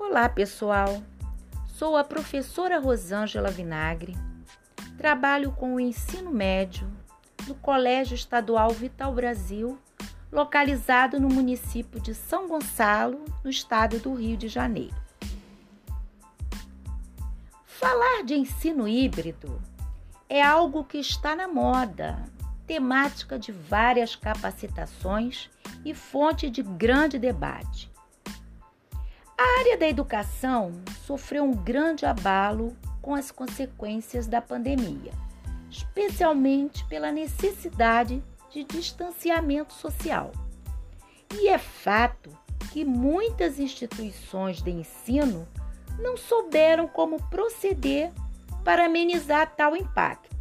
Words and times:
Olá, 0.00 0.28
pessoal. 0.28 1.02
Sou 1.66 1.96
a 1.96 2.04
professora 2.04 2.78
Rosângela 2.78 3.50
Vinagre. 3.50 4.16
Trabalho 4.96 5.50
com 5.50 5.74
o 5.74 5.80
ensino 5.80 6.30
médio 6.30 6.88
no 7.48 7.54
Colégio 7.56 8.14
Estadual 8.14 8.70
Vital 8.70 9.12
Brasil, 9.12 9.76
localizado 10.30 11.18
no 11.18 11.28
município 11.28 12.00
de 12.00 12.14
São 12.14 12.46
Gonçalo, 12.46 13.24
no 13.42 13.50
estado 13.50 13.98
do 13.98 14.14
Rio 14.14 14.36
de 14.36 14.46
Janeiro. 14.46 14.94
Falar 17.66 18.22
de 18.24 18.34
ensino 18.34 18.86
híbrido 18.86 19.60
é 20.28 20.40
algo 20.40 20.84
que 20.84 20.98
está 20.98 21.34
na 21.34 21.48
moda, 21.48 22.24
temática 22.68 23.36
de 23.36 23.50
várias 23.50 24.14
capacitações 24.14 25.50
e 25.84 25.92
fonte 25.92 26.48
de 26.48 26.62
grande 26.62 27.18
debate. 27.18 27.90
A 29.40 29.60
área 29.60 29.78
da 29.78 29.86
educação 29.86 30.72
sofreu 31.06 31.44
um 31.44 31.54
grande 31.54 32.04
abalo 32.04 32.76
com 33.00 33.14
as 33.14 33.30
consequências 33.30 34.26
da 34.26 34.42
pandemia, 34.42 35.12
especialmente 35.70 36.84
pela 36.86 37.12
necessidade 37.12 38.20
de 38.50 38.64
distanciamento 38.64 39.72
social. 39.72 40.32
E 41.32 41.46
é 41.46 41.56
fato 41.56 42.36
que 42.72 42.84
muitas 42.84 43.60
instituições 43.60 44.60
de 44.60 44.72
ensino 44.72 45.46
não 46.00 46.16
souberam 46.16 46.88
como 46.88 47.22
proceder 47.30 48.10
para 48.64 48.86
amenizar 48.86 49.54
tal 49.54 49.76
impacto. 49.76 50.36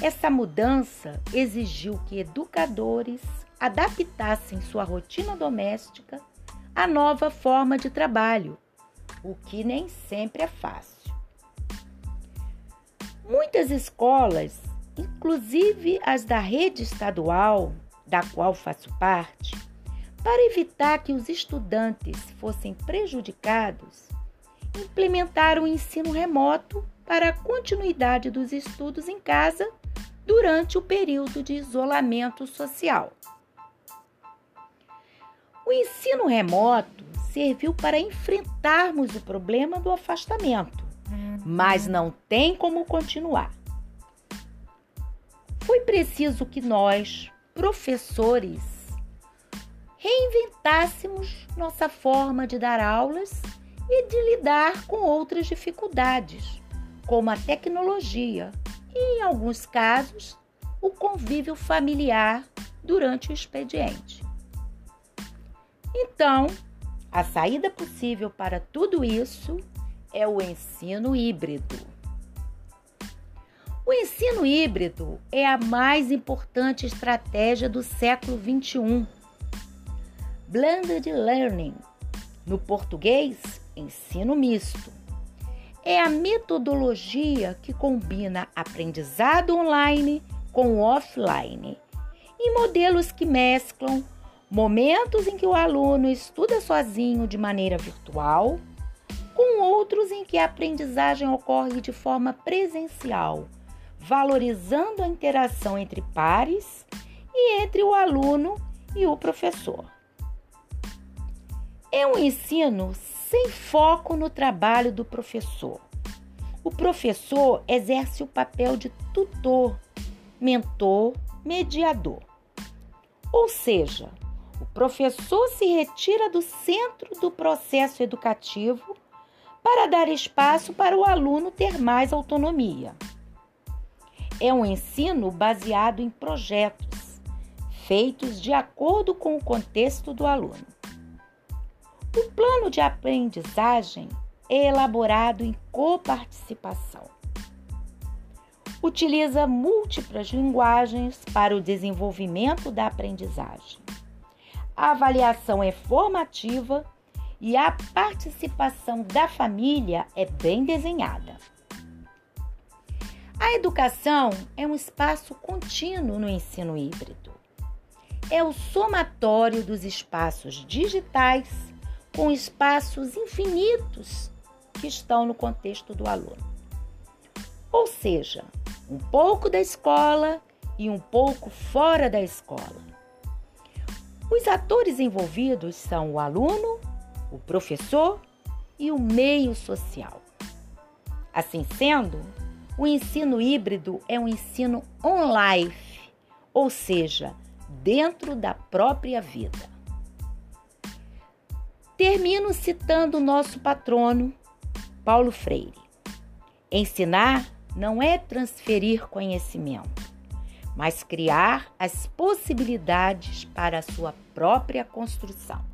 Essa 0.00 0.30
mudança 0.30 1.20
exigiu 1.34 2.00
que 2.06 2.20
educadores 2.20 3.20
adaptassem 3.60 4.62
sua 4.62 4.82
rotina 4.82 5.36
doméstica 5.36 6.18
a 6.74 6.86
nova 6.86 7.30
forma 7.30 7.76
de 7.76 7.90
trabalho, 7.90 8.56
o 9.22 9.34
que 9.34 9.64
nem 9.64 9.88
sempre 9.88 10.42
é 10.42 10.46
fácil. 10.46 11.12
Muitas 13.28 13.70
escolas, 13.70 14.60
inclusive 14.96 16.00
as 16.02 16.24
da 16.24 16.38
rede 16.38 16.82
estadual, 16.82 17.72
da 18.06 18.22
qual 18.22 18.54
faço 18.54 18.88
parte, 18.98 19.56
para 20.22 20.46
evitar 20.46 20.98
que 20.98 21.12
os 21.12 21.28
estudantes 21.28 22.18
fossem 22.38 22.74
prejudicados, 22.74 24.08
implementaram 24.76 25.64
o 25.64 25.68
ensino 25.68 26.10
remoto 26.10 26.84
para 27.04 27.28
a 27.28 27.32
continuidade 27.32 28.30
dos 28.30 28.52
estudos 28.52 29.08
em 29.08 29.18
casa 29.18 29.68
durante 30.26 30.78
o 30.78 30.82
período 30.82 31.42
de 31.42 31.54
isolamento 31.54 32.46
social. 32.46 33.12
O 35.70 35.72
ensino 35.72 36.26
remoto 36.26 37.04
serviu 37.32 37.72
para 37.72 37.96
enfrentarmos 37.96 39.14
o 39.14 39.20
problema 39.20 39.78
do 39.78 39.92
afastamento, 39.92 40.84
mas 41.46 41.86
não 41.86 42.12
tem 42.28 42.56
como 42.56 42.84
continuar. 42.84 43.52
Foi 45.60 45.78
preciso 45.82 46.44
que 46.44 46.60
nós, 46.60 47.30
professores, 47.54 48.60
reinventássemos 49.96 51.46
nossa 51.56 51.88
forma 51.88 52.48
de 52.48 52.58
dar 52.58 52.80
aulas 52.80 53.40
e 53.88 54.08
de 54.08 54.36
lidar 54.36 54.88
com 54.88 54.96
outras 54.96 55.46
dificuldades, 55.46 56.60
como 57.06 57.30
a 57.30 57.36
tecnologia 57.36 58.50
e, 58.92 59.18
em 59.18 59.22
alguns 59.22 59.66
casos, 59.66 60.36
o 60.82 60.90
convívio 60.90 61.54
familiar 61.54 62.42
durante 62.82 63.30
o 63.30 63.32
expediente. 63.32 64.28
Então, 65.94 66.46
a 67.10 67.24
saída 67.24 67.70
possível 67.70 68.30
para 68.30 68.60
tudo 68.60 69.04
isso 69.04 69.58
é 70.12 70.26
o 70.26 70.40
ensino 70.40 71.14
híbrido. 71.14 71.76
O 73.84 73.92
ensino 73.92 74.46
híbrido 74.46 75.18
é 75.32 75.44
a 75.44 75.58
mais 75.58 76.12
importante 76.12 76.86
estratégia 76.86 77.68
do 77.68 77.82
século 77.82 78.38
XXI. 78.38 79.06
Blended 80.46 81.10
Learning, 81.10 81.74
no 82.46 82.58
português, 82.58 83.60
ensino 83.74 84.36
misto, 84.36 84.92
é 85.84 86.00
a 86.00 86.08
metodologia 86.08 87.58
que 87.62 87.72
combina 87.72 88.46
aprendizado 88.54 89.56
online 89.56 90.22
com 90.52 90.80
offline 90.80 91.76
em 92.38 92.54
modelos 92.54 93.10
que 93.10 93.24
mesclam 93.24 94.04
Momentos 94.50 95.28
em 95.28 95.36
que 95.36 95.46
o 95.46 95.54
aluno 95.54 96.08
estuda 96.08 96.60
sozinho 96.60 97.24
de 97.28 97.38
maneira 97.38 97.78
virtual, 97.78 98.58
com 99.32 99.62
outros 99.62 100.10
em 100.10 100.24
que 100.24 100.36
a 100.36 100.46
aprendizagem 100.46 101.28
ocorre 101.28 101.80
de 101.80 101.92
forma 101.92 102.32
presencial, 102.32 103.48
valorizando 103.96 105.04
a 105.04 105.06
interação 105.06 105.78
entre 105.78 106.02
pares 106.12 106.84
e 107.32 107.60
entre 107.62 107.80
o 107.84 107.94
aluno 107.94 108.56
e 108.96 109.06
o 109.06 109.16
professor. 109.16 109.84
É 111.92 112.04
um 112.04 112.18
ensino 112.18 112.92
sem 113.28 113.48
foco 113.48 114.16
no 114.16 114.28
trabalho 114.28 114.90
do 114.90 115.04
professor. 115.04 115.80
O 116.64 116.72
professor 116.72 117.62
exerce 117.68 118.24
o 118.24 118.26
papel 118.26 118.76
de 118.76 118.88
tutor, 119.14 119.78
mentor, 120.40 121.14
mediador. 121.44 122.18
Ou 123.32 123.48
seja, 123.48 124.10
o 124.60 124.66
professor 124.66 125.48
se 125.48 125.64
retira 125.64 126.28
do 126.28 126.42
centro 126.42 127.18
do 127.18 127.30
processo 127.30 128.02
educativo 128.02 128.94
para 129.62 129.86
dar 129.86 130.08
espaço 130.08 130.74
para 130.74 130.96
o 130.96 131.04
aluno 131.04 131.50
ter 131.50 131.80
mais 131.80 132.12
autonomia. 132.12 132.94
É 134.38 134.52
um 134.52 134.64
ensino 134.64 135.30
baseado 135.30 136.00
em 136.00 136.10
projetos, 136.10 137.20
feitos 137.86 138.40
de 138.40 138.52
acordo 138.52 139.14
com 139.14 139.36
o 139.36 139.44
contexto 139.44 140.12
do 140.12 140.26
aluno. 140.26 140.66
O 142.16 142.30
plano 142.32 142.70
de 142.70 142.80
aprendizagem 142.80 144.08
é 144.48 144.66
elaborado 144.66 145.42
em 145.42 145.54
coparticipação. 145.72 147.08
Utiliza 148.82 149.46
múltiplas 149.46 150.28
linguagens 150.28 151.22
para 151.32 151.54
o 151.54 151.60
desenvolvimento 151.60 152.70
da 152.70 152.86
aprendizagem 152.86 153.78
a 154.80 154.92
avaliação 154.92 155.62
é 155.62 155.70
formativa 155.70 156.86
e 157.38 157.54
a 157.54 157.70
participação 157.92 159.02
da 159.02 159.28
família 159.28 160.06
é 160.16 160.24
bem 160.24 160.64
desenhada. 160.64 161.36
A 163.38 163.52
educação 163.52 164.30
é 164.56 164.66
um 164.66 164.74
espaço 164.74 165.34
contínuo 165.34 166.18
no 166.18 166.26
ensino 166.26 166.78
híbrido. 166.78 167.30
É 168.30 168.42
o 168.42 168.54
somatório 168.54 169.62
dos 169.62 169.84
espaços 169.84 170.64
digitais 170.66 171.50
com 172.16 172.30
espaços 172.30 173.18
infinitos 173.18 174.30
que 174.72 174.86
estão 174.86 175.26
no 175.26 175.34
contexto 175.34 175.94
do 175.94 176.08
aluno. 176.08 176.54
Ou 177.70 177.86
seja, 177.86 178.46
um 178.88 178.96
pouco 178.96 179.50
da 179.50 179.60
escola 179.60 180.40
e 180.78 180.88
um 180.88 180.98
pouco 180.98 181.50
fora 181.50 182.08
da 182.08 182.22
escola. 182.22 182.89
Os 184.30 184.46
atores 184.46 185.00
envolvidos 185.00 185.74
são 185.74 186.12
o 186.12 186.20
aluno, 186.20 186.78
o 187.32 187.38
professor 187.38 188.20
e 188.78 188.92
o 188.92 188.98
meio 188.98 189.54
social. 189.56 190.22
Assim 191.34 191.66
sendo, 191.76 192.20
o 192.78 192.86
ensino 192.86 193.40
híbrido 193.40 194.00
é 194.08 194.18
um 194.18 194.28
ensino 194.28 194.84
on-life, 195.02 196.12
ou 196.54 196.70
seja, 196.70 197.34
dentro 197.82 198.36
da 198.36 198.54
própria 198.54 199.20
vida. 199.20 199.68
Termino 201.96 202.54
citando 202.54 203.18
o 203.18 203.20
nosso 203.20 203.58
patrono, 203.58 204.32
Paulo 205.04 205.32
Freire. 205.32 205.74
Ensinar 206.70 207.44
não 207.74 208.00
é 208.00 208.16
transferir 208.16 209.08
conhecimento, 209.08 209.99
mas 210.76 211.02
criar 211.02 211.72
as 211.78 212.06
possibilidades 212.16 213.44
para 213.44 213.78
a 213.78 213.82
sua 213.82 214.14
própria 214.34 214.84
construção. 214.84 215.64